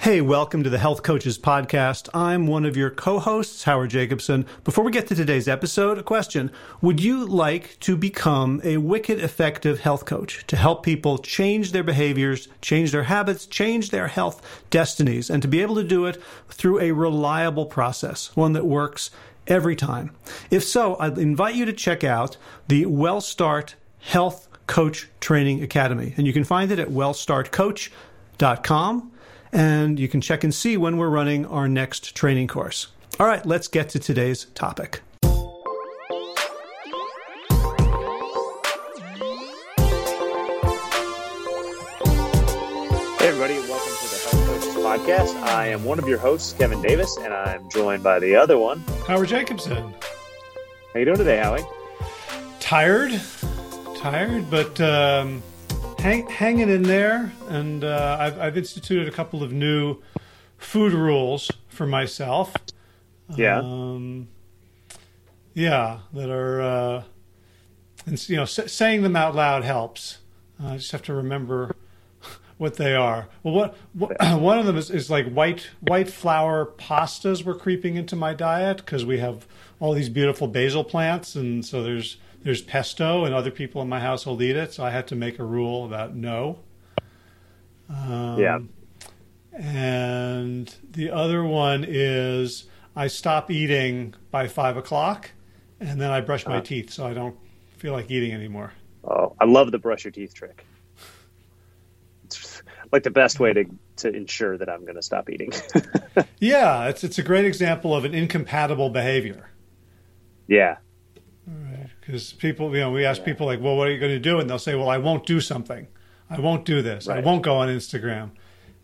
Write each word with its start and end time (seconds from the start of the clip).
Hey, 0.00 0.20
welcome 0.22 0.62
to 0.62 0.70
the 0.70 0.78
Health 0.78 1.02
Coaches 1.02 1.38
Podcast. 1.38 2.08
I'm 2.14 2.46
one 2.46 2.64
of 2.64 2.74
your 2.74 2.88
co 2.88 3.18
hosts, 3.18 3.64
Howard 3.64 3.90
Jacobson. 3.90 4.46
Before 4.64 4.82
we 4.82 4.92
get 4.92 5.06
to 5.08 5.14
today's 5.14 5.46
episode, 5.46 5.98
a 5.98 6.02
question 6.02 6.50
Would 6.80 7.02
you 7.02 7.26
like 7.26 7.78
to 7.80 7.98
become 7.98 8.62
a 8.64 8.78
wicked 8.78 9.20
effective 9.20 9.80
health 9.80 10.06
coach 10.06 10.46
to 10.46 10.56
help 10.56 10.82
people 10.82 11.18
change 11.18 11.72
their 11.72 11.82
behaviors, 11.82 12.48
change 12.62 12.92
their 12.92 13.02
habits, 13.02 13.44
change 13.44 13.90
their 13.90 14.06
health 14.06 14.40
destinies, 14.70 15.28
and 15.28 15.42
to 15.42 15.48
be 15.48 15.60
able 15.60 15.74
to 15.74 15.84
do 15.84 16.06
it 16.06 16.16
through 16.48 16.80
a 16.80 16.92
reliable 16.92 17.66
process, 17.66 18.34
one 18.34 18.54
that 18.54 18.64
works 18.64 19.10
every 19.48 19.76
time? 19.76 20.16
If 20.50 20.64
so, 20.64 20.96
I'd 20.98 21.18
invite 21.18 21.56
you 21.56 21.66
to 21.66 21.74
check 21.74 22.04
out 22.04 22.38
the 22.68 22.86
WellStart 22.86 23.74
Health 23.98 24.48
Coach 24.66 25.10
Training 25.20 25.62
Academy. 25.62 26.14
And 26.16 26.26
you 26.26 26.32
can 26.32 26.44
find 26.44 26.72
it 26.72 26.78
at 26.78 26.88
wellstartcoach.com 26.88 29.12
and 29.52 29.98
you 29.98 30.08
can 30.08 30.20
check 30.20 30.44
and 30.44 30.54
see 30.54 30.76
when 30.76 30.96
we're 30.96 31.08
running 31.08 31.46
our 31.46 31.68
next 31.68 32.14
training 32.14 32.48
course. 32.48 32.88
All 33.18 33.26
right, 33.26 33.44
let's 33.44 33.68
get 33.68 33.88
to 33.90 33.98
today's 33.98 34.46
topic. 34.54 35.02
Hey, 43.18 43.28
everybody, 43.28 43.54
welcome 43.68 43.92
to 43.92 44.08
the 44.08 44.20
Health 44.30 44.46
Coaches 44.46 44.74
Podcast. 44.76 45.42
I 45.42 45.66
am 45.66 45.84
one 45.84 45.98
of 45.98 46.08
your 46.08 46.18
hosts, 46.18 46.54
Kevin 46.54 46.80
Davis, 46.80 47.16
and 47.18 47.34
I'm 47.34 47.68
joined 47.68 48.02
by 48.02 48.18
the 48.18 48.36
other 48.36 48.56
one, 48.56 48.82
Howard 49.06 49.28
Jacobson. 49.28 49.94
How 50.92 50.98
you 50.98 51.04
doing 51.04 51.18
today, 51.18 51.38
Howie? 51.38 51.62
Tired, 52.60 53.20
tired, 53.98 54.50
but 54.50 54.80
um, 54.80 55.42
hang, 56.00 56.28
hanging 56.28 56.68
in 56.70 56.82
there. 56.82 57.32
And 57.48 57.84
uh, 57.84 58.16
I've, 58.18 58.38
I've 58.38 58.56
instituted 58.58 59.08
a 59.08 59.10
couple 59.10 59.42
of 59.42 59.52
new 59.52 59.98
food 60.58 60.92
rules 60.92 61.50
for 61.68 61.86
myself. 61.86 62.54
Yeah. 63.36 63.58
Um, 63.60 64.28
yeah, 65.54 66.00
that 66.12 66.30
are, 66.30 66.60
uh, 66.60 67.02
and 68.06 68.28
you 68.28 68.36
know, 68.36 68.42
s- 68.42 68.72
saying 68.72 69.02
them 69.02 69.16
out 69.16 69.34
loud 69.34 69.64
helps. 69.64 70.18
Uh, 70.62 70.68
I 70.68 70.76
just 70.76 70.92
have 70.92 71.02
to 71.02 71.14
remember 71.14 71.74
what 72.58 72.74
they 72.76 72.94
are. 72.94 73.28
Well, 73.42 73.54
what, 73.54 73.76
what 73.92 74.16
one 74.40 74.58
of 74.58 74.66
them 74.66 74.76
is, 74.76 74.90
is 74.90 75.10
like 75.10 75.30
white 75.30 75.68
white 75.80 76.08
flour 76.08 76.66
pastas 76.66 77.44
were 77.44 77.54
creeping 77.54 77.96
into 77.96 78.16
my 78.16 78.32
diet 78.34 78.78
because 78.78 79.04
we 79.04 79.18
have 79.18 79.46
all 79.80 79.92
these 79.92 80.08
beautiful 80.08 80.46
basil 80.46 80.84
plants, 80.84 81.34
and 81.34 81.64
so 81.64 81.82
there's 81.82 82.16
there's 82.42 82.62
pesto, 82.62 83.24
and 83.24 83.34
other 83.34 83.50
people 83.50 83.82
in 83.82 83.88
my 83.88 84.00
household 84.00 84.42
eat 84.42 84.56
it. 84.56 84.72
So 84.72 84.84
I 84.84 84.90
had 84.90 85.06
to 85.08 85.16
make 85.16 85.38
a 85.38 85.44
rule 85.44 85.84
about 85.84 86.14
no. 86.14 86.60
Um, 87.88 88.38
yeah. 88.38 88.58
And 89.52 90.74
the 90.90 91.10
other 91.10 91.44
one 91.44 91.84
is 91.86 92.66
I 92.94 93.08
stop 93.08 93.50
eating 93.50 94.14
by 94.30 94.48
five 94.48 94.76
o'clock, 94.76 95.30
and 95.80 96.00
then 96.00 96.10
I 96.10 96.20
brush 96.20 96.46
my 96.46 96.58
uh, 96.58 96.62
teeth 96.62 96.90
so 96.90 97.06
I 97.06 97.14
don't 97.14 97.36
feel 97.76 97.92
like 97.92 98.10
eating 98.10 98.32
anymore. 98.32 98.72
Oh, 99.04 99.34
I 99.40 99.44
love 99.44 99.72
the 99.72 99.78
brush 99.78 100.04
your 100.04 100.12
teeth 100.12 100.34
trick. 100.34 100.64
It's 102.24 102.62
like 102.92 103.02
the 103.02 103.10
best 103.10 103.40
way 103.40 103.52
to 103.52 103.64
to 103.96 104.08
ensure 104.08 104.56
that 104.56 104.68
I'm 104.68 104.82
going 104.82 104.96
to 104.96 105.02
stop 105.02 105.28
eating. 105.30 105.52
yeah, 106.38 106.88
it's 106.88 107.04
it's 107.04 107.18
a 107.18 107.22
great 107.22 107.44
example 107.44 107.94
of 107.94 108.04
an 108.04 108.14
incompatible 108.14 108.90
behavior. 108.90 109.50
Yeah. 110.46 110.76
Because 112.10 112.32
people, 112.32 112.74
you 112.74 112.80
know, 112.80 112.90
we 112.90 113.04
ask 113.04 113.20
yeah. 113.20 113.26
people 113.26 113.46
like, 113.46 113.60
"Well, 113.60 113.76
what 113.76 113.88
are 113.88 113.92
you 113.92 114.00
going 114.00 114.12
to 114.12 114.18
do?" 114.18 114.38
And 114.40 114.48
they'll 114.50 114.58
say, 114.58 114.74
"Well, 114.74 114.88
I 114.88 114.98
won't 114.98 115.26
do 115.26 115.40
something. 115.40 115.86
I 116.28 116.40
won't 116.40 116.64
do 116.64 116.82
this. 116.82 117.06
Right. 117.06 117.18
I 117.18 117.20
won't 117.20 117.42
go 117.42 117.56
on 117.56 117.68
Instagram." 117.68 118.30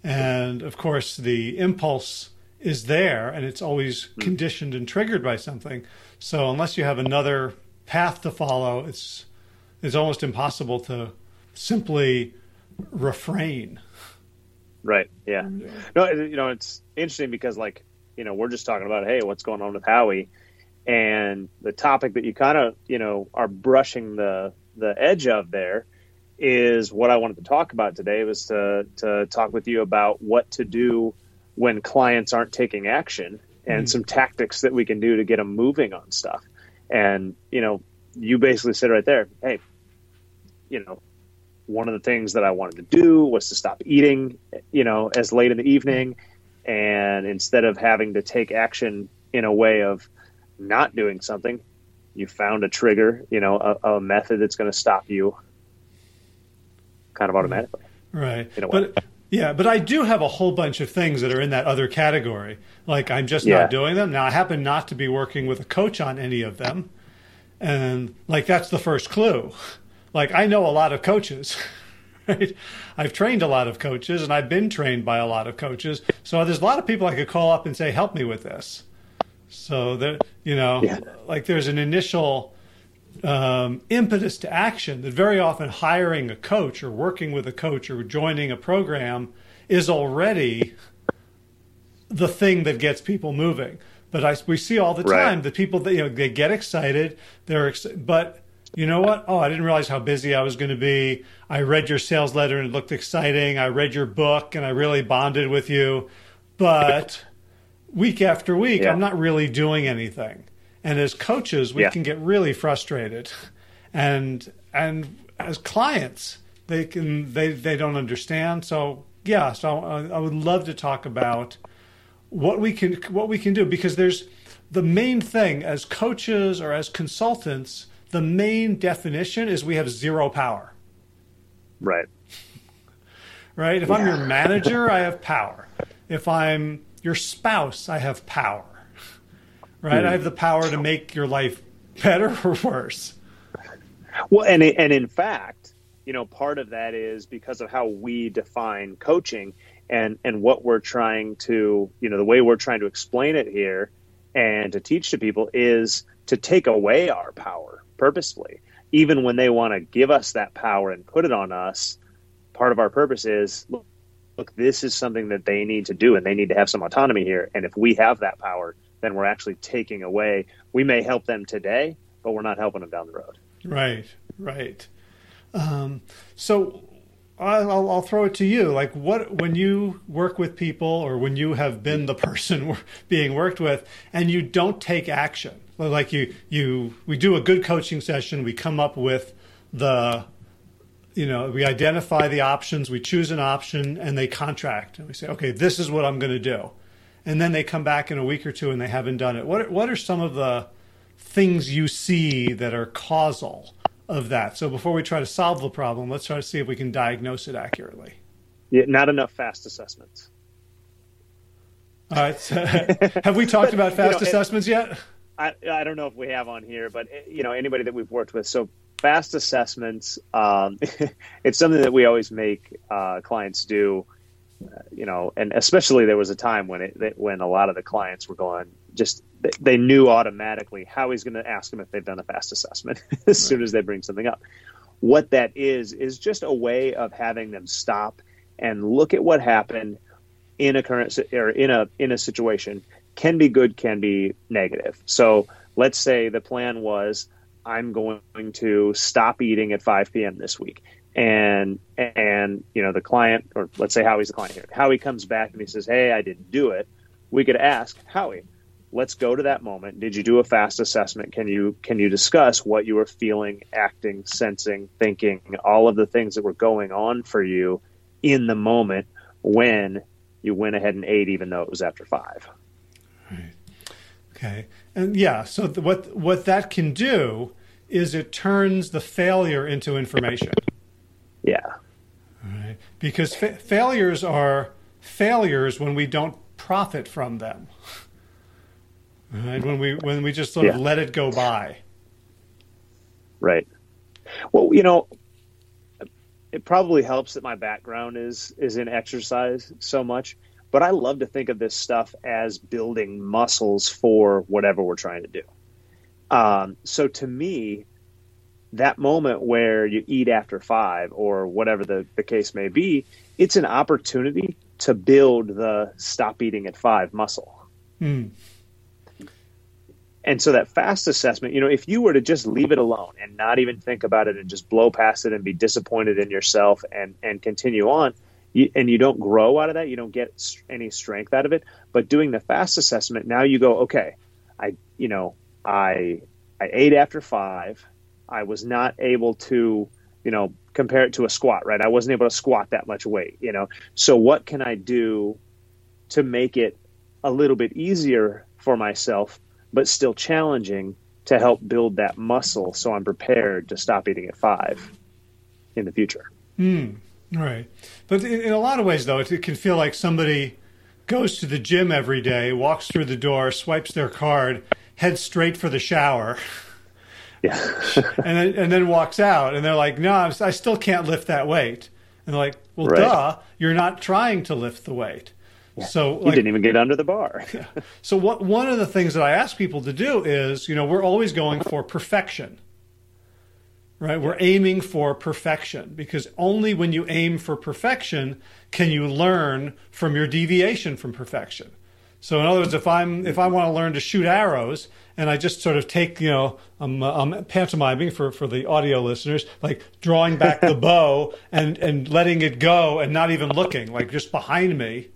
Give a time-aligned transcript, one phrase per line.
[0.05, 4.23] And of course, the impulse is there, and it's always mm.
[4.23, 5.85] conditioned and triggered by something.
[6.19, 7.55] So unless you have another
[7.87, 9.27] path to follow, it's
[9.83, 11.13] it's almost impossible to
[11.55, 12.35] simply
[12.91, 13.81] refrain.
[14.83, 15.11] Right.
[15.27, 15.49] Yeah.
[15.95, 17.85] No, you know, it's interesting because like,
[18.17, 20.29] you know, we're just talking about, hey, what's going on with Howie?
[20.87, 25.51] And the topic that you kind of, you know, are brushing the the edge of
[25.51, 25.87] there
[26.39, 30.23] is what I wanted to talk about today was to to talk with you about
[30.23, 31.15] what to do
[31.55, 33.87] when clients aren't taking action and mm-hmm.
[33.87, 36.43] some tactics that we can do to get them moving on stuff.
[36.89, 37.83] And, you know,
[38.15, 39.59] you basically said right there, hey,
[40.69, 41.03] you know,
[41.67, 44.39] one of the things that I wanted to do was to stop eating,
[44.71, 46.17] you know, as late in the evening.
[46.65, 50.09] And instead of having to take action in a way of
[50.59, 51.61] not doing something,
[52.15, 55.37] you found a trigger, you know, a, a method that's going to stop you
[57.15, 57.83] kind of automatically.
[58.13, 58.51] Right.
[58.71, 61.67] But yeah, but I do have a whole bunch of things that are in that
[61.67, 62.59] other category.
[62.87, 63.61] Like I'm just yeah.
[63.61, 64.13] not doing them.
[64.13, 66.91] Now I happen not to be working with a coach on any of them.
[67.61, 69.53] And like that's the first clue
[70.17, 71.57] like I know a lot of coaches.
[72.29, 72.57] Right?
[72.99, 76.03] I've trained a lot of coaches and I've been trained by a lot of coaches.
[76.25, 78.43] So there's a lot of people I could call up and say, help me with
[78.43, 78.83] this.
[79.49, 80.99] So that, you know, yeah.
[81.27, 82.55] like there's an initial
[83.23, 87.89] um, impetus to action that very often hiring a coach or working with a coach
[87.91, 89.33] or joining a program
[89.69, 90.75] is already
[92.09, 93.79] the thing that gets people moving.
[94.11, 95.43] But I, we see all the time right.
[95.43, 98.43] that people that, you know, they get excited, they're, ex- but
[98.75, 99.25] you know what?
[99.27, 101.25] Oh, I didn't realize how busy I was going to be.
[101.49, 103.59] I read your sales letter and it looked exciting.
[103.59, 106.11] I read your book and I really bonded with you.
[106.59, 107.25] But
[107.97, 108.93] week after week, yeah.
[108.93, 110.45] I'm not really doing anything.
[110.85, 111.91] And as coaches, we yeah.
[111.91, 113.33] can get really frustrated.
[113.93, 118.65] And and as clients, they can they they don't understand.
[118.65, 121.57] So yeah, so I, I would love to talk about
[122.29, 124.29] what we can what we can do because there's
[124.71, 130.31] the main thing as coaches or as consultants the main definition is we have zero
[130.31, 130.73] power.
[131.81, 132.07] Right.
[133.57, 133.83] Right?
[133.83, 133.97] If yeah.
[133.97, 135.69] I'm your manager, I have power.
[136.09, 138.65] If I'm your spouse, I have power.
[139.81, 140.03] Right?
[140.03, 140.07] Mm.
[140.07, 141.63] I have the power to make your life
[142.03, 143.15] better or worse.
[144.29, 145.73] Well, and and in fact,
[146.05, 149.55] you know, part of that is because of how we define coaching
[149.89, 153.47] and and what we're trying to, you know, the way we're trying to explain it
[153.47, 153.91] here
[154.35, 158.63] and to teach to people is to take away our power purposefully.
[158.91, 161.99] Even when they want to give us that power and put it on us,
[162.53, 163.65] part of our purpose is
[164.37, 166.83] look, this is something that they need to do and they need to have some
[166.83, 167.51] autonomy here.
[167.55, 170.47] And if we have that power, then we're actually taking away.
[170.73, 173.39] We may help them today, but we're not helping them down the road.
[173.65, 174.07] Right,
[174.39, 174.87] right.
[175.55, 176.03] Um,
[176.35, 176.83] so
[177.39, 178.73] I'll, I'll, throw it to you.
[178.73, 182.77] Like, what when you work with people, or when you have been the person
[183.09, 187.65] being worked with, and you don't take action, like you you we do a good
[187.65, 189.35] coaching session, we come up with
[189.73, 190.25] the,
[191.17, 195.15] you know, we identify the options, we choose an option, and they contract, and we
[195.15, 196.71] say, okay, this is what I'm going to do,
[197.25, 199.47] and then they come back in a week or two and they haven't done it.
[199.47, 200.69] What what are some of the
[201.19, 203.75] things you see that are causal?
[204.09, 204.57] of that.
[204.57, 206.93] So before we try to solve the problem, let's try to see if we can
[206.93, 208.15] diagnose it accurately.
[208.71, 210.31] Yeah, not enough fast assessments.
[212.11, 212.39] All right.
[212.39, 212.55] So,
[213.25, 214.99] have we talked but, about fast you know, assessments yet?
[215.39, 218.11] I, I don't know if we have on here, but you know anybody that we've
[218.11, 218.47] worked with.
[218.47, 220.79] So fast assessments, um,
[221.45, 224.07] it's something that we always make uh, clients do.
[224.63, 227.75] Uh, you know, and especially there was a time when it when a lot of
[227.75, 229.23] the clients were going just
[229.61, 233.03] they knew automatically how he's going to ask them if they've done a fast assessment
[233.13, 233.37] as right.
[233.37, 234.41] soon as they bring something up.
[235.01, 238.23] What that is is just a way of having them stop
[238.59, 239.99] and look at what happened
[240.59, 242.83] in a current or in a in a situation.
[243.15, 245.01] Can be good, can be negative.
[245.07, 247.29] So let's say the plan was
[247.67, 248.21] I'm going
[248.55, 250.39] to stop eating at 5 p.m.
[250.39, 250.83] this week.
[251.15, 254.67] And and you know the client, or let's say Howie's the client here.
[254.71, 256.87] Howie comes back and he says, "Hey, I didn't do it."
[257.31, 258.43] We could ask Howie,
[258.93, 259.99] let's go to that moment.
[259.99, 261.33] Did you do a fast assessment?
[261.33, 266.07] Can you can you discuss what you were feeling, acting, sensing, thinking, all of the
[266.07, 267.81] things that were going on for you
[268.23, 269.07] in the moment
[269.43, 270.03] when
[270.43, 272.49] you went ahead and ate, even though it was after five.
[274.37, 274.67] Okay.
[274.95, 277.53] And yeah, so th- what what that can do
[277.89, 280.53] is it turns the failure into information.
[281.43, 281.75] Yeah.
[282.45, 282.77] Right.
[282.99, 287.69] Because fa- failures are failures when we don't profit from them.
[289.33, 290.75] Right when we when we just sort yeah.
[290.75, 291.79] of let it go by.
[293.41, 293.67] Right.
[294.53, 295.09] Well, you know,
[296.53, 300.37] it probably helps that my background is is in exercise so much,
[300.77, 305.23] but I love to think of this stuff as building muscles for whatever we're trying
[305.23, 305.41] to do.
[306.31, 307.87] Um, so to me,
[308.75, 313.07] that moment where you eat after five or whatever the, the case may be,
[313.39, 317.59] it's an opportunity to build the stop eating at five muscle.
[317.99, 318.33] Mm.
[320.25, 323.15] And so that fast assessment, you know, if you were to just leave it alone
[323.19, 326.29] and not even think about it and just blow past it and be disappointed in
[326.29, 328.13] yourself and and continue on,
[328.57, 330.33] you, and you don't grow out of that, you don't get
[330.71, 331.63] any strength out of it.
[331.93, 334.17] But doing the fast assessment, now you go, okay,
[334.59, 336.23] I, you know, I
[336.59, 337.85] I ate after five.
[338.27, 339.91] I was not able to,
[340.25, 341.81] you know, compare it to a squat, right?
[341.83, 343.69] I wasn't able to squat that much weight, you know.
[343.95, 345.39] So what can I do
[346.11, 346.79] to make it
[347.23, 349.39] a little bit easier for myself
[349.73, 354.37] but still challenging to help build that muscle so I'm prepared to stop eating at
[354.37, 354.81] five
[355.75, 356.31] in the future.
[356.59, 356.97] Mm,
[357.33, 357.69] right.
[358.09, 360.59] But in, in, a lot of ways, though, it, it can feel like somebody
[361.07, 364.65] goes to the gym every day, walks through the door, swipes their card,
[364.97, 366.39] heads straight for the shower.
[367.43, 367.83] Yeah.
[368.25, 371.47] and, then, and then walks out, and they're like, no, I still can't lift that
[371.47, 371.91] weight.
[372.27, 373.01] And they're like, well, right.
[373.01, 375.33] duh, you're not trying to lift the weight.
[375.85, 377.45] So like, you didn't even get under the bar.
[377.55, 377.67] yeah.
[378.03, 380.87] So what one of the things that I ask people to do is, you know,
[380.87, 382.59] we're always going for perfection.
[383.99, 384.21] Right?
[384.21, 390.15] We're aiming for perfection because only when you aim for perfection can you learn from
[390.15, 391.71] your deviation from perfection.
[392.21, 395.31] So in other words, if I'm if I want to learn to shoot arrows and
[395.31, 399.47] I just sort of take, you know, I'm, I'm pantomiming for, for the audio listeners,
[399.63, 404.11] like drawing back the bow and, and letting it go and not even looking, like
[404.11, 405.09] just behind me,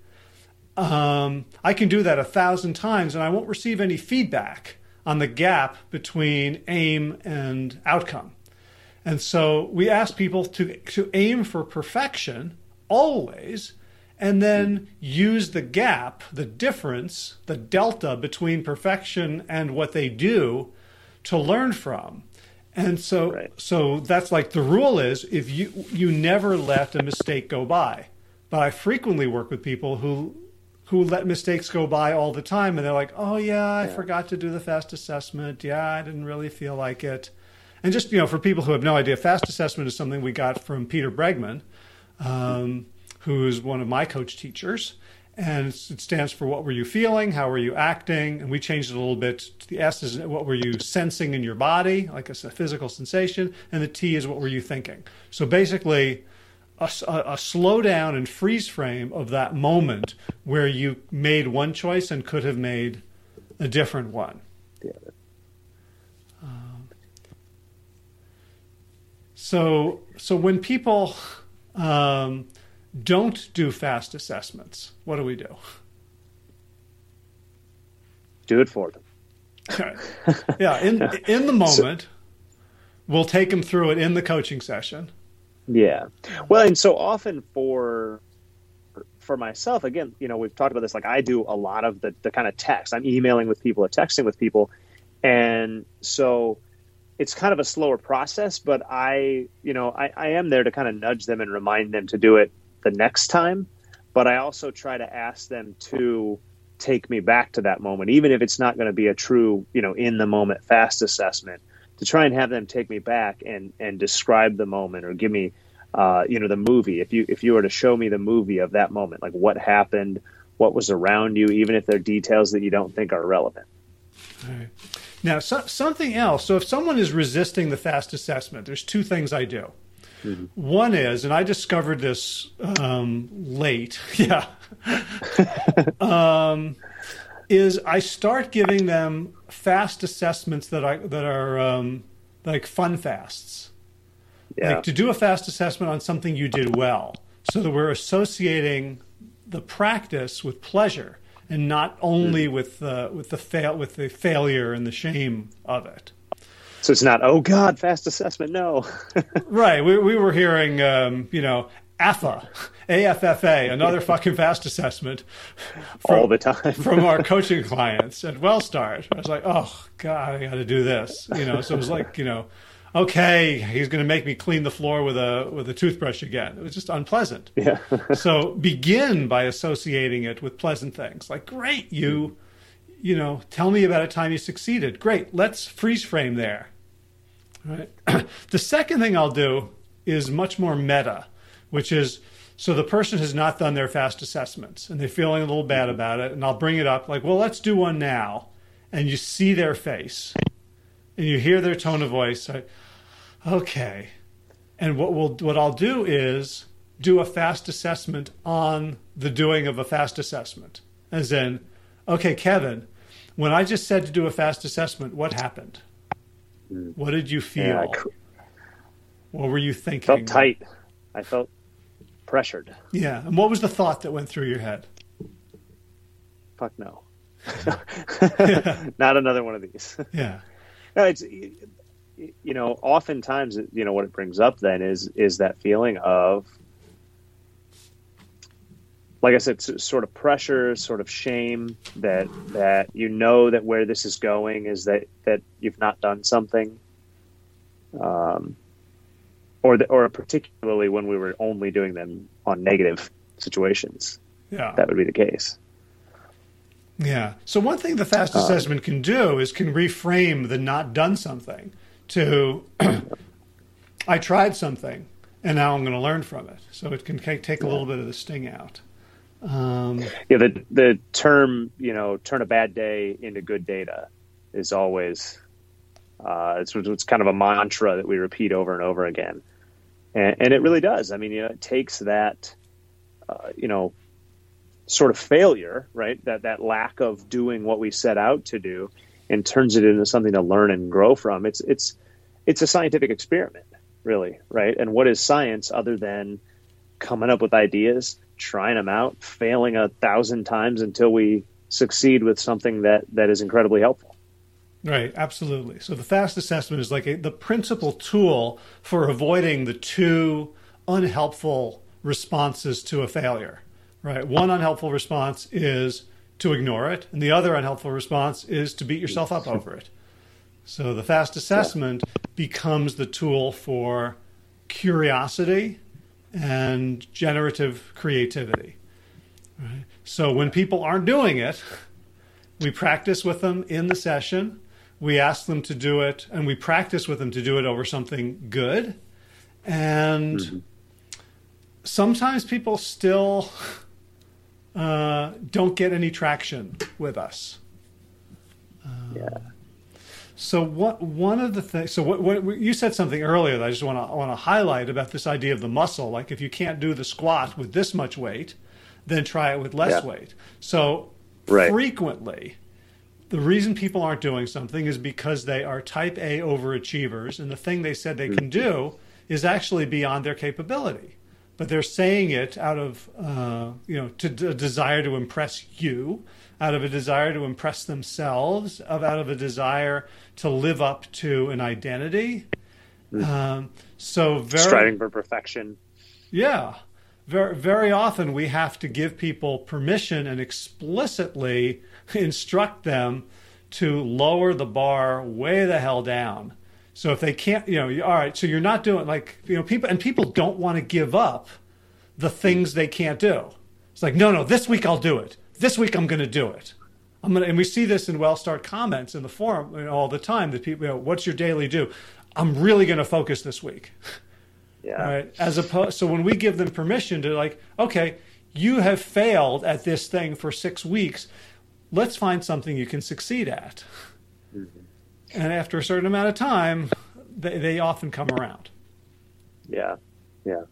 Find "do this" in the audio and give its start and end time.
170.65-171.29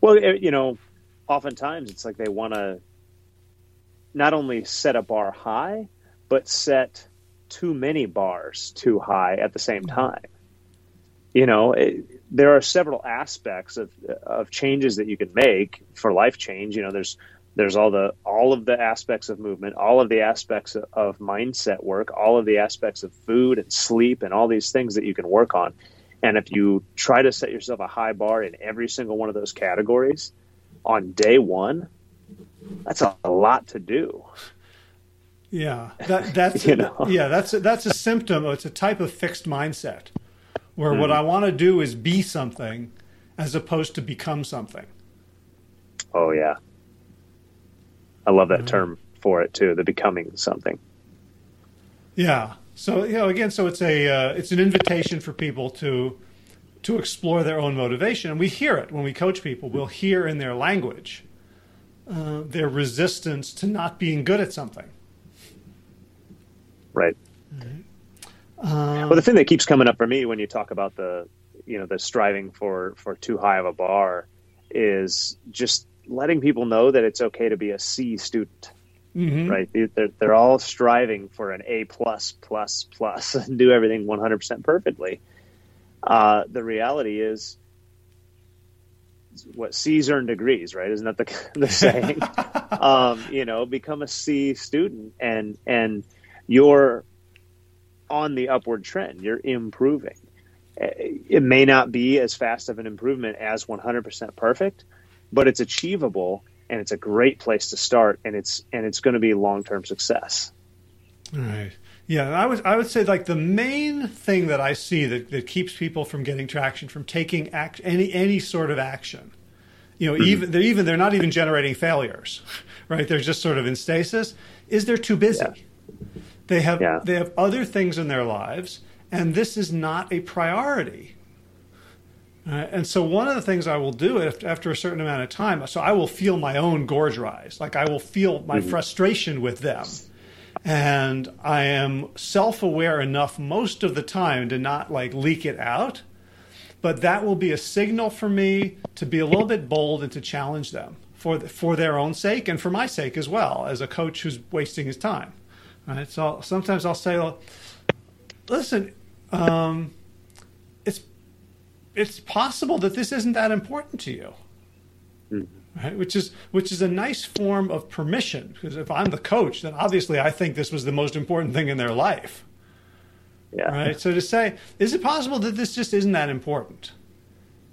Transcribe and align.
Well, 0.00 0.18
you 0.18 0.50
know, 0.50 0.78
oftentimes 1.26 1.90
it's 1.90 2.04
like 2.04 2.16
they 2.16 2.28
want 2.28 2.54
to 2.54 2.80
not 4.12 4.34
only 4.34 4.64
set 4.64 4.96
a 4.96 5.02
bar 5.02 5.32
high, 5.32 5.88
but 6.28 6.48
set 6.48 7.06
too 7.48 7.74
many 7.74 8.06
bars 8.06 8.72
too 8.74 8.98
high 8.98 9.36
at 9.36 9.52
the 9.52 9.58
same 9.58 9.82
mm-hmm. 9.82 9.96
time. 9.96 10.24
You 11.32 11.46
know, 11.46 11.72
it, 11.72 12.04
there 12.30 12.56
are 12.56 12.60
several 12.60 13.04
aspects 13.04 13.76
of 13.76 13.90
of 14.22 14.50
changes 14.50 14.96
that 14.96 15.08
you 15.08 15.16
can 15.16 15.32
make 15.34 15.82
for 15.94 16.12
life 16.12 16.38
change. 16.38 16.76
You 16.76 16.82
know, 16.82 16.92
there's 16.92 17.16
there's 17.56 17.76
all 17.76 17.90
the 17.90 18.14
all 18.24 18.52
of 18.52 18.64
the 18.64 18.80
aspects 18.80 19.28
of 19.28 19.38
movement 19.38 19.74
all 19.76 20.00
of 20.00 20.08
the 20.08 20.20
aspects 20.20 20.74
of, 20.74 20.84
of 20.92 21.18
mindset 21.18 21.82
work 21.82 22.12
all 22.16 22.38
of 22.38 22.44
the 22.44 22.58
aspects 22.58 23.02
of 23.02 23.12
food 23.26 23.58
and 23.58 23.72
sleep 23.72 24.22
and 24.22 24.34
all 24.34 24.48
these 24.48 24.72
things 24.72 24.94
that 24.96 25.04
you 25.04 25.14
can 25.14 25.28
work 25.28 25.54
on. 25.54 25.72
And 26.22 26.38
if 26.38 26.50
you 26.50 26.84
try 26.96 27.20
to 27.20 27.32
set 27.32 27.52
yourself 27.52 27.80
a 27.80 27.86
high 27.86 28.14
bar 28.14 28.42
in 28.42 28.56
every 28.60 28.88
single 28.88 29.18
one 29.18 29.28
of 29.28 29.34
those 29.34 29.52
categories 29.52 30.32
on 30.84 31.12
day 31.12 31.38
one 31.38 31.88
that's 32.82 33.02
a, 33.02 33.14
a 33.22 33.30
lot 33.30 33.68
to 33.68 33.78
do. 33.78 34.24
Yeah 35.50 35.90
that, 36.06 36.34
that's 36.34 36.64
you 36.66 36.76
know? 36.76 36.96
yeah 37.08 37.28
that's 37.28 37.54
a, 37.54 37.60
that's 37.60 37.86
a 37.86 37.94
symptom. 37.94 38.44
It's 38.46 38.64
a 38.64 38.70
type 38.70 39.00
of 39.00 39.12
fixed 39.12 39.44
mindset 39.44 40.06
where 40.74 40.92
mm 40.92 40.98
what 40.98 41.12
i 41.12 41.20
want 41.20 41.44
to 41.44 41.52
do 41.52 41.80
is 41.80 41.94
be 41.94 42.20
something 42.20 42.90
as 43.38 43.54
opposed 43.54 43.94
to 43.94 44.02
become 44.02 44.42
something. 44.42 44.86
Oh 46.12 46.30
yeah 46.32 46.54
I 48.26 48.30
love 48.30 48.48
that 48.48 48.60
mm-hmm. 48.60 48.66
term 48.66 48.98
for 49.20 49.42
it 49.42 49.54
too, 49.54 49.74
the 49.74 49.84
becoming 49.84 50.36
something. 50.36 50.78
Yeah. 52.14 52.54
So 52.74 53.04
you 53.04 53.14
know, 53.14 53.28
again, 53.28 53.50
so 53.50 53.66
it's 53.66 53.82
a 53.82 54.08
uh, 54.08 54.32
it's 54.34 54.52
an 54.52 54.60
invitation 54.60 55.20
for 55.20 55.32
people 55.32 55.70
to 55.70 56.18
to 56.82 56.98
explore 56.98 57.42
their 57.42 57.58
own 57.58 57.74
motivation, 57.76 58.30
and 58.30 58.40
we 58.40 58.48
hear 58.48 58.76
it 58.76 58.92
when 58.92 59.04
we 59.04 59.12
coach 59.12 59.42
people. 59.42 59.70
We'll 59.70 59.86
hear 59.86 60.26
in 60.26 60.38
their 60.38 60.54
language 60.54 61.24
uh, 62.10 62.42
their 62.44 62.68
resistance 62.68 63.52
to 63.54 63.66
not 63.66 63.98
being 63.98 64.24
good 64.24 64.40
at 64.40 64.52
something. 64.52 64.86
Right. 66.92 67.16
Um, 68.58 69.08
well, 69.08 69.16
the 69.16 69.22
thing 69.22 69.34
that 69.34 69.46
keeps 69.46 69.66
coming 69.66 69.88
up 69.88 69.96
for 69.96 70.06
me 70.06 70.24
when 70.24 70.38
you 70.38 70.46
talk 70.46 70.70
about 70.70 70.96
the 70.96 71.28
you 71.66 71.78
know 71.78 71.86
the 71.86 71.98
striving 71.98 72.50
for 72.50 72.94
for 72.96 73.14
too 73.14 73.36
high 73.36 73.58
of 73.58 73.66
a 73.66 73.72
bar 73.72 74.26
is 74.70 75.36
just 75.50 75.86
letting 76.06 76.40
people 76.40 76.66
know 76.66 76.90
that 76.90 77.04
it's 77.04 77.20
okay 77.20 77.48
to 77.48 77.56
be 77.56 77.70
a 77.70 77.78
C 77.78 78.16
student. 78.16 78.70
Mm-hmm. 79.16 79.48
Right? 79.48 79.70
They're, 79.72 80.08
they're 80.18 80.34
all 80.34 80.58
striving 80.58 81.28
for 81.28 81.52
an 81.52 81.62
A 81.66 81.84
plus 81.84 82.32
plus 82.32 82.86
plus 82.96 83.34
and 83.34 83.58
do 83.58 83.70
everything 83.70 84.06
100% 84.06 84.64
perfectly. 84.64 85.20
Uh, 86.02 86.44
the 86.50 86.62
reality 86.62 87.20
is, 87.20 87.56
what 89.54 89.74
C's 89.74 90.10
earn 90.10 90.26
degrees, 90.26 90.74
right? 90.74 90.90
Isn't 90.90 91.06
that 91.06 91.16
the, 91.16 91.50
the 91.60 91.68
saying? 91.68 92.18
um, 92.70 93.24
you 93.30 93.44
know, 93.44 93.66
become 93.66 94.02
a 94.02 94.08
C 94.08 94.54
student 94.54 95.14
and 95.18 95.58
and 95.66 96.04
you're 96.46 97.04
on 98.10 98.34
the 98.34 98.50
upward 98.50 98.84
trend. 98.84 99.22
You're 99.22 99.40
improving. 99.42 100.16
It 100.76 101.42
may 101.42 101.64
not 101.64 101.92
be 101.92 102.18
as 102.18 102.34
fast 102.34 102.68
of 102.68 102.78
an 102.78 102.86
improvement 102.86 103.36
as 103.36 103.64
100% 103.64 104.34
perfect, 104.34 104.84
but 105.32 105.48
it's 105.48 105.60
achievable 105.60 106.44
and 106.70 106.80
it's 106.80 106.92
a 106.92 106.96
great 106.96 107.38
place 107.38 107.70
to 107.70 107.76
start 107.76 108.20
and 108.24 108.34
it's 108.34 108.64
and 108.72 108.86
it's 108.86 109.00
going 109.00 109.14
to 109.14 109.20
be 109.20 109.34
long-term 109.34 109.84
success 109.84 110.52
all 111.34 111.40
right 111.40 111.72
yeah 112.06 112.30
i 112.30 112.46
would 112.46 112.64
i 112.64 112.76
would 112.76 112.86
say 112.86 113.04
like 113.04 113.26
the 113.26 113.36
main 113.36 114.08
thing 114.08 114.46
that 114.46 114.60
i 114.60 114.72
see 114.72 115.06
that, 115.06 115.30
that 115.30 115.46
keeps 115.46 115.76
people 115.76 116.04
from 116.04 116.22
getting 116.22 116.46
traction 116.46 116.88
from 116.88 117.04
taking 117.04 117.48
act 117.50 117.80
any 117.84 118.12
any 118.12 118.38
sort 118.38 118.70
of 118.70 118.78
action 118.78 119.32
you 119.98 120.10
know 120.10 120.14
mm-hmm. 120.14 120.24
even 120.24 120.50
they're 120.50 120.62
even 120.62 120.84
they're 120.84 120.96
not 120.96 121.14
even 121.14 121.30
generating 121.30 121.74
failures 121.74 122.42
right 122.88 123.08
they're 123.08 123.20
just 123.20 123.42
sort 123.42 123.58
of 123.58 123.66
in 123.66 123.76
stasis 123.76 124.34
is 124.68 124.84
they're 124.84 124.96
too 124.96 125.16
busy 125.16 125.44
yeah. 125.44 126.22
they 126.46 126.60
have 126.60 126.80
yeah. 126.80 127.00
they 127.04 127.14
have 127.14 127.32
other 127.36 127.64
things 127.64 127.98
in 127.98 128.08
their 128.08 128.24
lives 128.24 128.80
and 129.10 129.34
this 129.34 129.56
is 129.56 129.72
not 129.72 130.12
a 130.12 130.20
priority 130.20 131.13
uh, 132.46 132.50
and 132.50 132.86
so 132.86 133.02
one 133.02 133.26
of 133.26 133.34
the 133.34 133.42
things 133.42 133.66
I 133.66 133.78
will 133.78 133.92
do 133.92 134.20
after 134.22 134.70
a 134.70 134.76
certain 134.76 135.00
amount 135.00 135.22
of 135.22 135.30
time, 135.30 135.66
so 135.66 135.80
I 135.80 135.92
will 135.92 136.06
feel 136.06 136.36
my 136.36 136.56
own 136.58 136.84
gorge 136.84 137.16
rise, 137.16 137.58
like 137.58 137.74
I 137.74 137.86
will 137.88 137.98
feel 137.98 138.42
my 138.46 138.58
mm-hmm. 138.58 138.68
frustration 138.68 139.40
with 139.40 139.60
them. 139.60 139.86
And 140.62 141.30
I 141.42 141.62
am 141.64 142.08
self-aware 142.16 143.00
enough 143.00 143.38
most 143.38 143.82
of 143.82 143.94
the 143.94 144.02
time 144.02 144.48
to 144.50 144.58
not 144.58 144.92
like 144.92 145.14
leak 145.14 145.44
it 145.46 145.58
out, 145.58 146.02
but 146.80 147.00
that 147.00 147.24
will 147.24 147.34
be 147.34 147.50
a 147.50 147.56
signal 147.56 148.10
for 148.10 148.28
me 148.28 148.76
to 148.94 149.06
be 149.06 149.18
a 149.18 149.26
little 149.26 149.46
bit 149.46 149.68
bold 149.68 150.02
and 150.02 150.12
to 150.12 150.20
challenge 150.20 150.70
them 150.70 150.96
for 151.14 151.38
the, 151.38 151.48
for 151.48 151.76
their 151.76 151.98
own 151.98 152.12
sake 152.12 152.48
and 152.48 152.60
for 152.60 152.70
my 152.70 152.86
sake 152.86 153.16
as 153.16 153.28
well 153.28 153.66
as 153.66 153.80
a 153.80 153.86
coach 153.86 154.22
who's 154.22 154.38
wasting 154.52 154.86
his 154.86 154.98
time. 154.98 155.32
Right? 155.86 156.10
So 156.10 156.40
sometimes 156.42 156.84
I'll 156.84 156.94
say, 156.94 157.16
well, 157.18 157.38
"Listen, 158.48 158.92
um, 159.32 159.92
it's 161.94 162.20
possible 162.20 162.78
that 162.78 162.94
this 162.94 163.12
isn't 163.12 163.32
that 163.32 163.50
important 163.50 164.00
to 164.02 164.12
you. 164.12 164.34
Mm-hmm. 165.32 165.82
Right? 165.82 165.96
Which 165.96 166.14
is 166.14 166.32
which 166.52 166.70
is 166.70 166.82
a 166.82 166.88
nice 166.88 167.24
form 167.24 167.70
of 167.70 167.88
permission 167.88 168.54
because 168.54 168.76
if 168.76 168.90
I'm 168.90 169.06
the 169.06 169.18
coach, 169.18 169.62
then 169.62 169.74
obviously 169.74 170.20
I 170.20 170.30
think 170.30 170.54
this 170.54 170.70
was 170.70 170.84
the 170.84 170.92
most 170.92 171.16
important 171.16 171.52
thing 171.52 171.68
in 171.68 171.78
their 171.78 171.92
life. 171.92 172.44
Yeah. 173.52 173.70
Right. 173.70 174.00
So 174.00 174.12
to 174.12 174.20
say, 174.20 174.56
is 174.78 174.94
it 174.94 175.02
possible 175.02 175.38
that 175.40 175.52
this 175.56 175.74
just 175.74 175.92
isn't 175.94 176.12
that 176.12 176.28
important? 176.28 176.92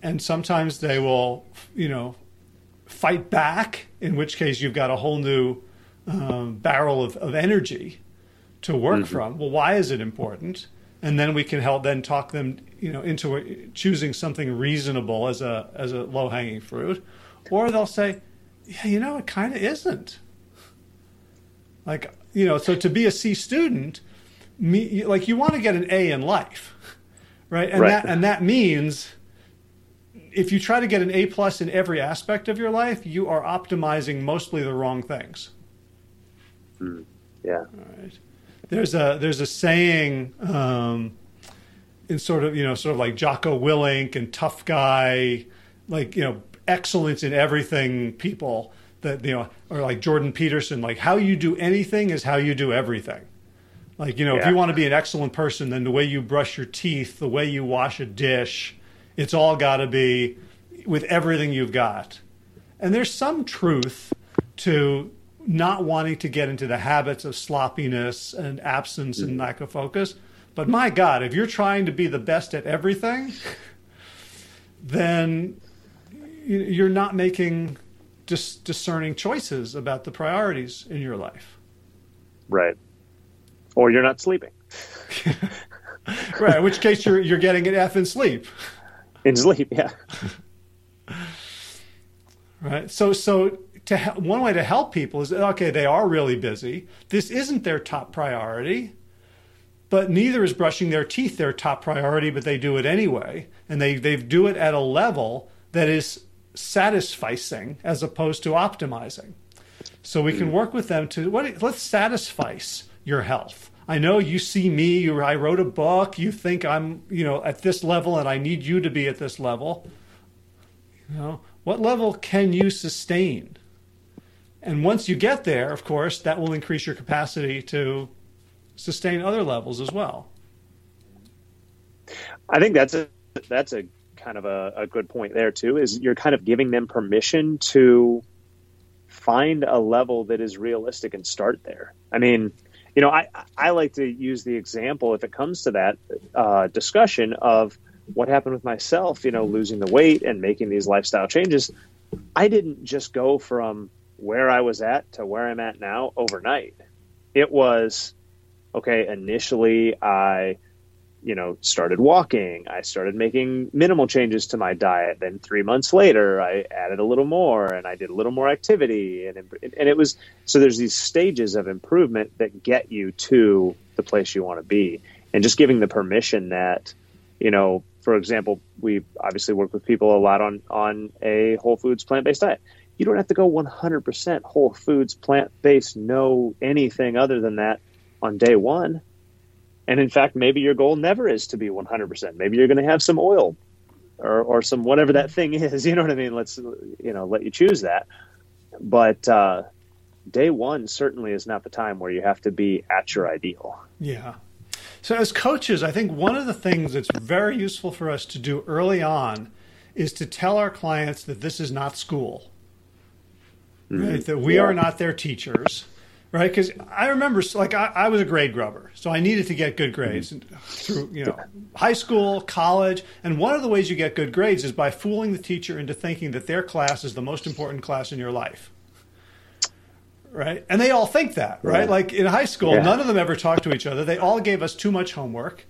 And 0.04 0.22
sometimes 0.22 0.80
they 0.80 0.98
will, 1.00 1.46
you 1.76 1.90
know, 1.90 2.16
fight 2.86 3.30
back. 3.30 3.88
In 4.00 4.16
which 4.16 4.38
case, 4.38 4.62
you've 4.62 4.74
got 4.74 4.90
a 4.90 4.96
whole 4.96 5.20
new 5.20 5.62
um, 6.08 6.56
barrel 6.56 7.04
of, 7.04 7.18
of 7.18 7.36
energy 7.36 8.00
to 8.64 8.76
work 8.76 9.02
mm-hmm. 9.02 9.14
from. 9.14 9.38
Well, 9.38 9.52
why 9.52 9.76
is 9.76 9.92
it 9.92 10.02
important? 10.02 10.68
and 11.02 11.20
then 11.20 11.34
we 11.34 11.44
can 11.44 11.62
help 11.62 11.84
then 11.84 12.02
talk 12.02 12.32
them 12.32 12.60
you 12.82 12.92
know 12.92 13.02
into 13.02 13.70
choosing 13.74 14.12
something 14.12 14.52
reasonable 14.58 15.28
as 15.28 15.42
a 15.42 15.70
as 15.76 15.94
a 15.94 16.04
low 16.04 16.28
hanging 16.28 16.60
fruit 16.60 17.06
or 17.50 17.72
they'll 17.72 17.86
say 17.86 18.20
yeah 18.66 18.88
you 18.88 19.00
know 19.00 19.18
it 19.18 19.28
kind 19.28 19.56
of 19.56 19.62
isn't. 19.62 20.20
Like 21.86 22.14
you 22.34 22.46
know 22.46 22.58
so 22.58 22.76
to 22.76 22.90
be 22.90 23.06
a 23.06 23.12
c 23.12 23.34
student 23.34 24.02
me, 24.60 25.06
like 25.06 25.28
you 25.28 25.38
want 25.38 25.54
to 25.54 25.60
get 25.60 25.76
an 25.76 25.88
a 25.90 26.12
in 26.12 26.22
life 26.22 26.76
right? 27.52 27.70
And 27.70 27.82
right. 27.82 27.90
that 27.90 28.06
and 28.06 28.24
that 28.24 28.42
means 28.42 29.12
if 30.32 30.52
you 30.52 30.60
try 30.60 30.80
to 30.80 30.88
get 30.88 31.04
an 31.04 31.12
a 31.12 31.28
plus 31.28 31.62
in 31.62 31.70
every 31.70 32.02
aspect 32.02 32.48
of 32.48 32.58
your 32.58 32.72
life 32.72 33.06
you 33.06 33.28
are 33.28 33.44
optimizing 33.44 34.22
mostly 34.22 34.64
the 34.64 34.74
wrong 34.74 35.04
things. 35.04 35.52
Mm. 36.80 37.06
yeah. 37.44 37.58
All 37.58 37.86
right. 38.02 38.18
There's 38.70 38.96
a 38.96 39.18
there's 39.22 39.42
a 39.42 39.46
saying 39.46 40.34
um, 40.40 41.18
in 42.12 42.20
sort 42.20 42.44
of 42.44 42.56
you 42.56 42.64
know 42.64 42.76
sort 42.76 42.94
of 42.94 43.00
like 43.00 43.16
Jocko 43.16 43.58
Willink 43.58 44.16
and 44.16 44.32
tough 44.32 44.66
guy, 44.66 45.46
like 45.88 46.16
you 46.16 46.24
know 46.24 46.44
excellence 46.68 47.24
in 47.24 47.34
everything 47.34 48.14
people 48.14 48.74
that 49.00 49.24
you 49.24 49.32
know 49.32 49.50
or 49.70 49.82
like 49.82 50.02
Jordan 50.02 50.34
Peterson, 50.34 50.82
like 50.82 51.00
how 51.00 51.16
you 51.16 51.36
do 51.36 51.56
anything 51.56 52.10
is 52.10 52.24
how 52.24 52.36
you 52.36 52.54
do 52.54 52.74
everything. 52.74 53.22
Like 53.98 54.20
you 54.20 54.26
know, 54.26 54.36
yeah. 54.36 54.42
if 54.42 54.48
you 54.48 54.56
want 54.56 54.70
to 54.70 54.76
be 54.76 54.86
an 54.86 54.94
excellent 54.94 55.34
person, 55.34 55.70
then 55.70 55.86
the 55.86 55.92
way 55.92 56.04
you 56.04 56.22
brush 56.22 56.58
your 56.58 56.66
teeth, 56.66 57.18
the 57.20 57.30
way 57.30 57.50
you 57.50 57.64
wash 57.64 58.00
a 58.00 58.06
dish, 58.06 58.76
it's 59.16 59.34
all 59.34 59.56
got 59.56 59.78
to 59.78 59.88
be 59.88 60.38
with 60.86 61.04
everything 61.06 61.54
you've 61.54 61.72
got. 61.72 62.20
And 62.80 62.94
there's 62.94 63.14
some 63.14 63.46
truth 63.46 64.12
to 64.58 65.12
not 65.48 65.84
wanting 65.86 66.18
to 66.18 66.30
get 66.30 66.50
into 66.50 66.68
the 66.68 66.78
habits 66.78 67.26
of 67.26 67.36
sloppiness 67.36 68.34
and 68.34 68.60
absence 68.62 69.20
and 69.20 69.32
mm-hmm. 69.32 69.40
lack 69.40 69.62
of 69.62 69.72
focus. 69.72 70.16
But 70.54 70.68
my 70.68 70.90
God, 70.90 71.24
if 71.24 71.34
you're 71.34 71.48
trying 71.48 71.86
to 71.86 71.92
be 71.92 72.08
the 72.08 72.20
best 72.20 72.54
at 72.54 72.66
everything, 72.66 73.34
then 74.82 75.62
you're 76.46 76.90
not 76.90 77.16
making 77.16 77.78
dis- 78.26 78.56
discerning 78.56 79.16
choices 79.16 79.76
about 79.76 80.04
the 80.04 80.12
priorities 80.12 80.86
in 80.90 81.02
your 81.02 81.16
life. 81.16 81.58
Right. 82.50 82.76
Or 83.76 83.92
you're 83.92 84.04
not 84.04 84.20
sleeping. 84.20 84.52
right. 86.40 86.58
In 86.58 86.64
which 86.64 86.82
case 86.82 87.06
you're 87.06 87.22
you're 87.22 87.38
getting 87.38 87.68
an 87.68 87.76
F 87.76 87.96
in 87.96 88.06
sleep. 88.06 88.46
In 89.24 89.36
sleep, 89.36 89.70
yeah. 89.72 89.92
right. 92.62 92.92
So 92.92 93.14
so 93.14 93.60
to 93.86 93.98
one 94.18 94.42
way 94.42 94.54
to 94.54 94.64
help 94.64 94.94
people 94.94 95.22
is 95.22 95.32
okay. 95.32 95.70
They 95.70 95.86
are 95.86 96.08
really 96.08 96.36
busy. 96.36 96.88
This 97.10 97.32
isn't 97.32 97.64
their 97.64 97.80
top 97.80 98.12
priority, 98.12 98.94
but 99.92 100.10
neither 100.10 100.44
is 100.44 100.54
brushing 100.54 100.90
their 100.90 101.06
teeth 101.06 101.38
their 101.38 101.54
top 101.54 101.84
priority. 101.84 102.32
But 102.32 102.46
they 102.46 102.58
do 102.58 102.78
it 102.78 102.86
anyway, 102.88 103.48
and 103.70 103.80
they 103.80 103.98
they 103.98 104.16
do 104.16 104.48
it 104.48 104.58
at 104.58 104.74
a 104.74 104.80
level 104.80 105.52
that 105.74 105.88
is 105.88 106.24
satisficing 106.56 107.76
as 107.84 108.02
opposed 108.02 108.42
to 108.44 108.52
optimizing. 108.52 109.34
So 110.02 110.24
we 110.24 110.36
can 110.36 110.52
work 110.52 110.74
with 110.74 110.88
them 110.88 111.08
to 111.10 111.30
what 111.30 111.62
let's 111.62 111.82
satisfy 111.82 112.58
your 113.04 113.22
health. 113.22 113.70
I 113.88 113.98
know 113.98 114.20
you 114.20 114.40
see 114.40 114.70
me, 114.70 115.00
you, 115.00 115.22
I 115.22 115.36
wrote 115.36 115.60
a 115.60 115.66
book, 115.66 116.18
you 116.18 116.32
think 116.32 116.64
I'm, 116.64 117.04
you 117.10 117.26
know, 117.26 117.44
at 117.44 117.62
this 117.62 117.84
level 117.84 118.18
and 118.18 118.30
I 118.30 118.38
need 118.38 118.64
you 118.64 118.80
to 118.80 118.90
be 118.90 119.08
at 119.08 119.18
this 119.18 119.40
level. 119.40 119.90
You 121.10 121.18
know, 121.18 121.42
what 121.64 121.82
level 121.82 122.14
can 122.14 122.54
you 122.54 122.70
sustain? 122.70 123.58
And 124.62 124.84
once 124.84 125.10
you 125.10 125.16
get 125.16 125.44
there, 125.44 125.74
of 125.74 125.84
course, 125.84 126.20
that 126.22 126.40
will 126.40 126.54
increase 126.54 126.86
your 126.86 126.96
capacity 126.96 127.62
to 127.64 128.08
sustain 128.82 129.22
other 129.22 129.44
levels 129.44 129.80
as 129.80 129.92
well. 129.92 130.28
I 132.50 132.60
think 132.60 132.74
that's 132.74 132.94
a 132.94 133.08
that's 133.48 133.74
a 133.74 133.84
kind 134.16 134.38
of 134.38 134.46
a, 134.46 134.74
a 134.76 134.88
good 134.88 135.08
point 135.08 135.34
there 135.34 135.52
too. 135.52 135.78
Is 135.78 136.00
you're 136.00 136.16
kind 136.16 136.36
of 136.36 136.44
giving 136.44 136.72
them 136.72 136.88
permission 136.88 137.60
to 137.60 138.24
find 139.08 139.64
a 139.64 139.80
level 139.80 140.26
that 140.26 140.42
is 140.42 140.58
realistic 140.58 141.14
and 141.14 141.26
start 141.26 141.62
there. 141.64 141.94
I 142.12 142.18
mean, 142.18 142.52
you 142.96 143.02
know, 143.02 143.10
I 143.10 143.28
I 143.58 143.70
like 143.70 143.94
to 143.94 144.06
use 144.06 144.44
the 144.44 144.56
example 144.56 145.14
if 145.14 145.24
it 145.24 145.32
comes 145.32 145.64
to 145.64 145.72
that 145.72 145.98
uh, 146.34 146.68
discussion 146.68 147.34
of 147.34 147.78
what 148.14 148.28
happened 148.28 148.56
with 148.56 148.64
myself. 148.64 149.24
You 149.24 149.32
know, 149.32 149.46
losing 149.46 149.80
the 149.80 149.92
weight 149.92 150.24
and 150.24 150.42
making 150.42 150.70
these 150.70 150.88
lifestyle 150.88 151.28
changes. 151.28 151.72
I 152.36 152.50
didn't 152.50 152.84
just 152.84 153.14
go 153.14 153.38
from 153.38 153.90
where 154.18 154.50
I 154.50 154.62
was 154.62 154.82
at 154.82 155.10
to 155.14 155.26
where 155.26 155.48
I'm 155.48 155.60
at 155.60 155.80
now 155.80 156.12
overnight. 156.18 156.76
It 157.34 157.50
was 157.50 158.14
okay. 158.74 159.08
Initially, 159.08 159.96
I 160.02 160.58
you 161.24 161.36
know 161.36 161.58
started 161.62 162.00
walking. 162.00 162.68
I 162.68 162.82
started 162.82 163.16
making 163.16 163.70
minimal 163.74 164.08
changes 164.08 164.48
to 164.48 164.58
my 164.58 164.74
diet. 164.74 165.20
Then 165.20 165.40
three 165.40 165.64
months 165.64 165.94
later 165.94 166.42
i 166.42 166.66
added 166.72 167.00
a 167.00 167.04
little 167.04 167.26
more 167.26 167.72
and 167.72 167.86
i 167.86 167.96
did 167.96 168.10
a 168.10 168.14
little 168.14 168.32
more 168.32 168.50
activity 168.50 169.28
and 169.28 169.38
and 169.38 169.90
it 169.90 169.96
was 169.96 170.18
so 170.46 170.60
there's 170.60 170.78
these 170.78 170.96
stages 170.96 171.56
of 171.56 171.68
improvement 171.68 172.32
that 172.38 172.64
get 172.64 172.92
you 172.92 173.12
to 173.12 173.76
the 173.96 174.04
place 174.04 174.34
you 174.34 174.44
want 174.44 174.60
to 174.60 174.64
be. 174.64 175.02
And 175.34 175.44
just 175.44 175.58
giving 175.58 175.80
the 175.80 175.88
permission 175.88 176.50
that 176.50 176.94
you 177.40 177.52
know 177.52 177.84
for 178.02 178.16
example 178.16 178.60
we 178.80 179.04
obviously 179.20 179.54
work 179.54 179.74
with 179.74 179.86
people 179.86 180.16
a 180.16 180.20
lot 180.20 180.42
on 180.42 180.62
on 180.70 181.12
a 181.22 181.58
whole 181.58 181.78
foods 181.78 182.04
plant-based 182.04 182.42
diet. 182.42 182.62
You 182.98 183.06
don't 183.06 183.18
have 183.18 183.28
to 183.28 183.34
go 183.34 183.50
100% 183.50 184.42
whole 184.44 184.74
foods 184.74 185.16
plant-based 185.16 185.98
no 185.98 186.56
anything 186.62 187.18
other 187.18 187.42
than 187.42 187.56
that 187.56 187.80
on 188.22 188.38
day 188.38 188.56
one 188.56 189.02
and 189.88 190.00
in 190.00 190.10
fact, 190.10 190.36
maybe 190.36 190.62
your 190.62 190.74
goal 190.74 190.96
never 190.96 191.28
is 191.28 191.48
to 191.48 191.58
be 191.58 191.68
100%. 191.68 192.36
Maybe 192.36 192.58
you're 192.58 192.68
going 192.68 192.78
to 192.78 192.90
have 192.90 193.02
some 193.02 193.20
oil 193.20 193.58
or, 194.18 194.42
or 194.42 194.62
some 194.62 194.84
whatever 194.84 195.14
that 195.14 195.32
thing 195.32 195.54
is. 195.56 195.86
You 195.86 195.96
know 195.96 196.02
what 196.02 196.12
I 196.12 196.16
mean? 196.16 196.34
Let's, 196.34 196.58
you 196.58 197.14
know, 197.14 197.26
let 197.26 197.44
you 197.44 197.52
choose 197.52 197.82
that. 197.82 198.08
But 198.80 199.28
uh, 199.28 199.64
day 200.30 200.50
one 200.50 200.88
certainly 200.88 201.34
is 201.34 201.46
not 201.46 201.64
the 201.64 201.70
time 201.70 202.00
where 202.00 202.12
you 202.12 202.22
have 202.22 202.40
to 202.42 202.52
be 202.52 202.86
at 202.90 203.14
your 203.14 203.30
ideal. 203.30 203.82
Yeah. 204.00 204.36
So, 205.02 205.16
as 205.16 205.32
coaches, 205.32 205.84
I 205.84 205.92
think 205.92 206.12
one 206.12 206.36
of 206.36 206.46
the 206.46 206.54
things 206.54 206.94
that's 206.94 207.10
very 207.20 207.58
useful 207.58 207.92
for 207.92 208.10
us 208.10 208.24
to 208.28 208.40
do 208.40 208.64
early 208.68 209.02
on 209.02 209.52
is 209.94 210.14
to 210.14 210.26
tell 210.26 210.58
our 210.58 210.70
clients 210.70 211.24
that 211.24 211.42
this 211.42 211.60
is 211.60 211.72
not 211.72 211.98
school, 211.98 212.50
mm-hmm. 213.92 214.08
right? 214.08 214.26
That 214.26 214.38
we 214.38 214.56
yeah. 214.56 214.62
are 214.62 214.74
not 214.74 215.00
their 215.00 215.12
teachers 215.12 215.86
right? 216.32 216.50
Because 216.50 216.72
I 216.90 217.08
remember, 217.08 217.44
like, 217.56 217.74
I, 217.74 217.92
I, 217.94 218.10
was 218.10 218.22
a 218.22 218.26
grade 218.26 218.54
grubber, 218.54 218.92
so 218.96 219.12
I 219.12 219.20
needed 219.20 219.48
to 219.48 219.56
get 219.56 219.78
good 219.78 219.94
grades 219.94 220.32
mm-hmm. 220.32 220.56
through, 220.58 221.10
you 221.12 221.26
know, 221.26 221.38
high 221.76 221.94
school, 221.94 222.42
college, 222.42 223.04
and 223.24 223.38
one 223.38 223.54
of 223.54 223.62
the 223.62 223.68
ways 223.68 223.90
you 223.90 223.96
get 223.96 224.16
good 224.16 224.32
grades 224.32 224.64
is 224.64 224.72
by 224.72 224.92
fooling 224.92 225.34
the 225.34 225.38
teacher 225.38 225.78
into 225.78 225.94
thinking 225.94 226.32
that 226.32 226.48
their 226.48 226.64
class 226.64 227.04
is 227.04 227.14
the 227.14 227.22
most 227.22 227.46
important 227.46 227.84
class 227.84 228.12
in 228.12 228.20
your 228.20 228.32
life. 228.32 228.72
Right, 230.32 230.66
and 230.70 230.80
they 230.80 230.92
all 230.92 231.08
think 231.08 231.34
that, 231.34 231.60
right? 231.62 231.80
right? 231.80 231.90
Like 231.90 232.14
in 232.14 232.26
high 232.26 232.46
school, 232.46 232.76
yeah. 232.76 232.84
none 232.84 233.02
of 233.02 233.08
them 233.08 233.18
ever 233.18 233.36
talked 233.36 233.64
to 233.64 233.74
each 233.74 233.86
other. 233.86 234.06
They 234.06 234.18
all 234.18 234.40
gave 234.40 234.62
us 234.62 234.74
too 234.74 234.90
much 234.90 235.12
homework, 235.12 235.66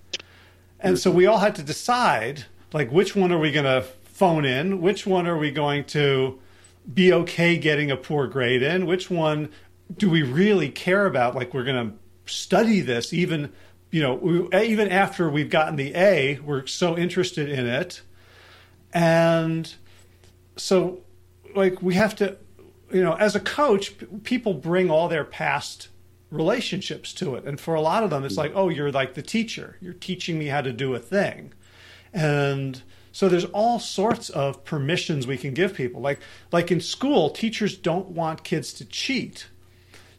and 0.78 0.96
so 0.96 1.10
we 1.10 1.26
all 1.26 1.38
had 1.38 1.56
to 1.56 1.64
decide, 1.64 2.44
like, 2.72 2.92
which 2.92 3.16
one 3.16 3.32
are 3.32 3.38
we 3.38 3.50
going 3.50 3.64
to 3.64 3.82
phone 4.04 4.44
in? 4.44 4.80
Which 4.80 5.04
one 5.04 5.26
are 5.26 5.36
we 5.36 5.50
going 5.50 5.84
to 5.86 6.38
be 6.94 7.12
okay 7.12 7.56
getting 7.56 7.90
a 7.90 7.96
poor 7.96 8.28
grade 8.28 8.62
in? 8.62 8.86
Which 8.86 9.10
one 9.10 9.50
do 9.98 10.10
we 10.10 10.22
really 10.22 10.70
care 10.70 11.06
about 11.06 11.34
like 11.34 11.54
we're 11.54 11.64
going 11.64 11.90
to 11.90 11.96
study 12.32 12.80
this 12.80 13.12
even 13.12 13.52
you 13.90 14.00
know 14.00 14.14
we, 14.14 14.48
eh, 14.52 14.62
even 14.64 14.88
after 14.90 15.28
we've 15.28 15.50
gotten 15.50 15.76
the 15.76 15.94
A 15.94 16.38
we're 16.40 16.66
so 16.66 16.96
interested 16.96 17.48
in 17.48 17.66
it. 17.66 18.02
And 18.92 19.72
so 20.56 21.00
like 21.54 21.82
we 21.82 21.94
have 21.94 22.14
to 22.16 22.36
you 22.92 23.02
know 23.02 23.14
as 23.14 23.34
a 23.34 23.40
coach 23.40 23.94
people 24.22 24.54
bring 24.54 24.90
all 24.90 25.08
their 25.08 25.24
past 25.24 25.88
relationships 26.30 27.12
to 27.14 27.34
it. 27.34 27.44
And 27.44 27.60
for 27.60 27.74
a 27.74 27.80
lot 27.80 28.02
of 28.02 28.10
them 28.10 28.24
it's 28.24 28.36
like 28.36 28.52
oh 28.54 28.68
you're 28.68 28.92
like 28.92 29.14
the 29.14 29.22
teacher. 29.22 29.76
You're 29.80 29.94
teaching 29.94 30.38
me 30.38 30.46
how 30.46 30.60
to 30.60 30.72
do 30.72 30.94
a 30.94 30.98
thing. 30.98 31.52
And 32.12 32.82
so 33.10 33.28
there's 33.28 33.44
all 33.46 33.78
sorts 33.78 34.30
of 34.30 34.64
permissions 34.64 35.26
we 35.26 35.36
can 35.36 35.52
give 35.54 35.74
people. 35.74 36.00
Like 36.00 36.20
like 36.52 36.70
in 36.70 36.80
school 36.80 37.30
teachers 37.30 37.76
don't 37.76 38.10
want 38.10 38.44
kids 38.44 38.72
to 38.74 38.84
cheat 38.84 39.48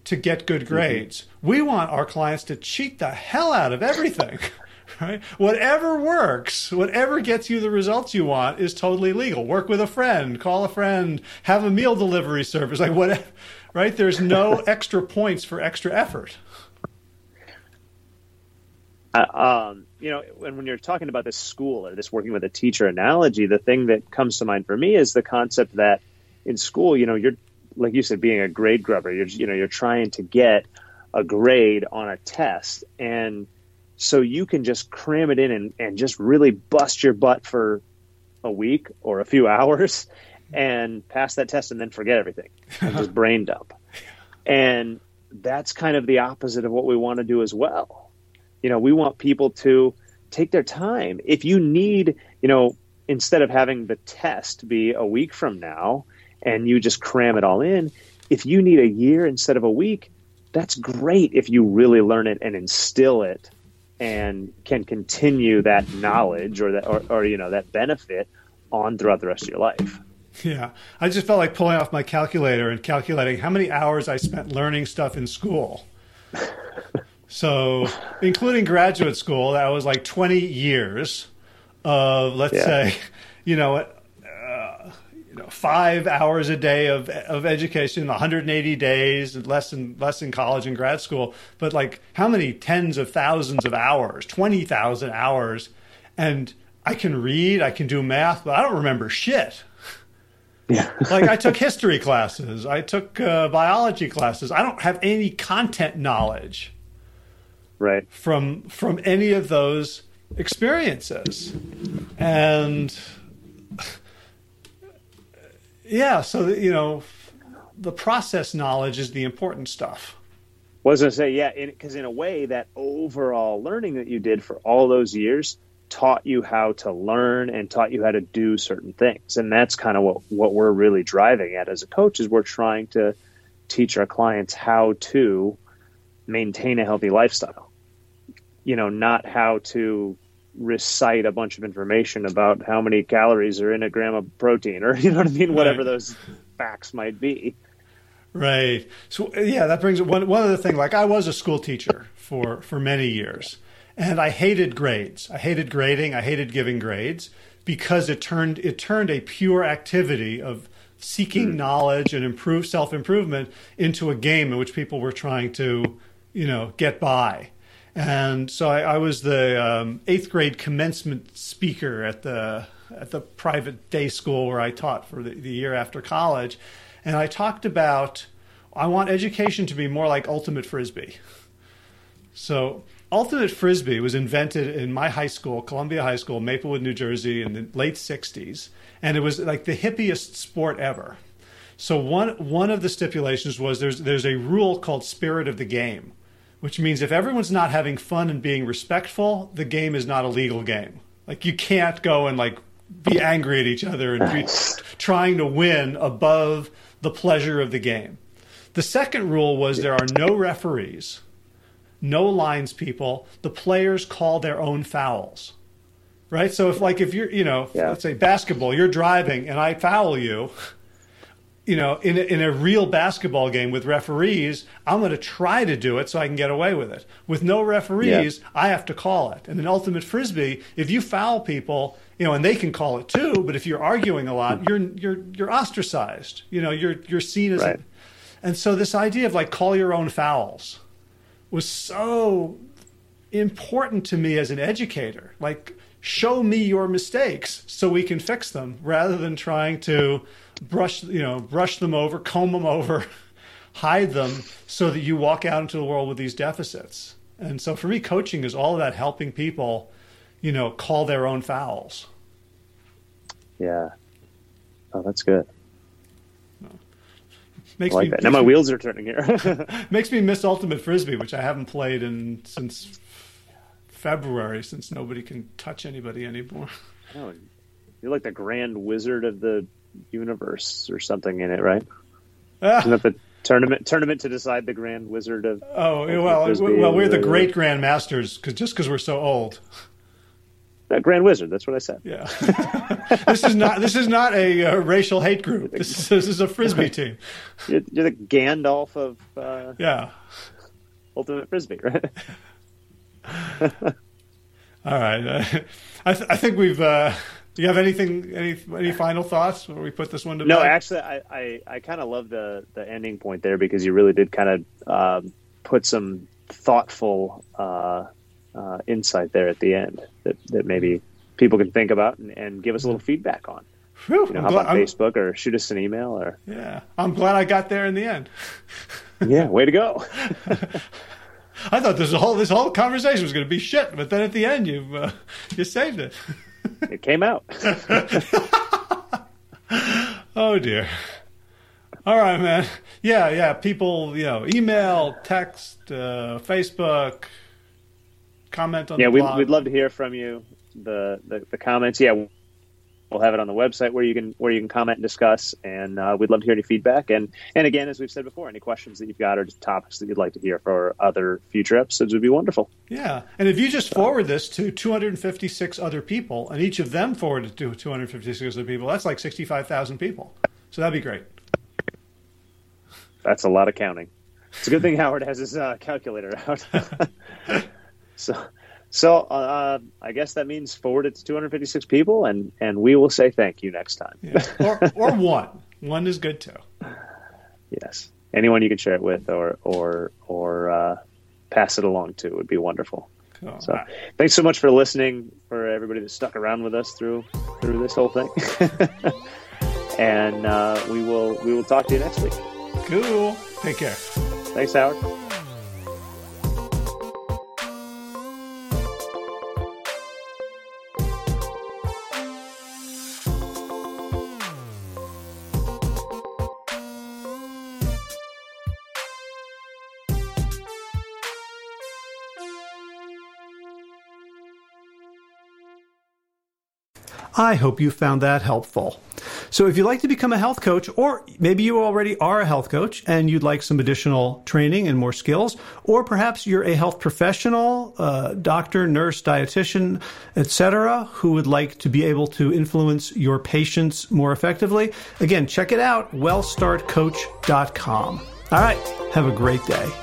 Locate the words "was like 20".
79.68-80.40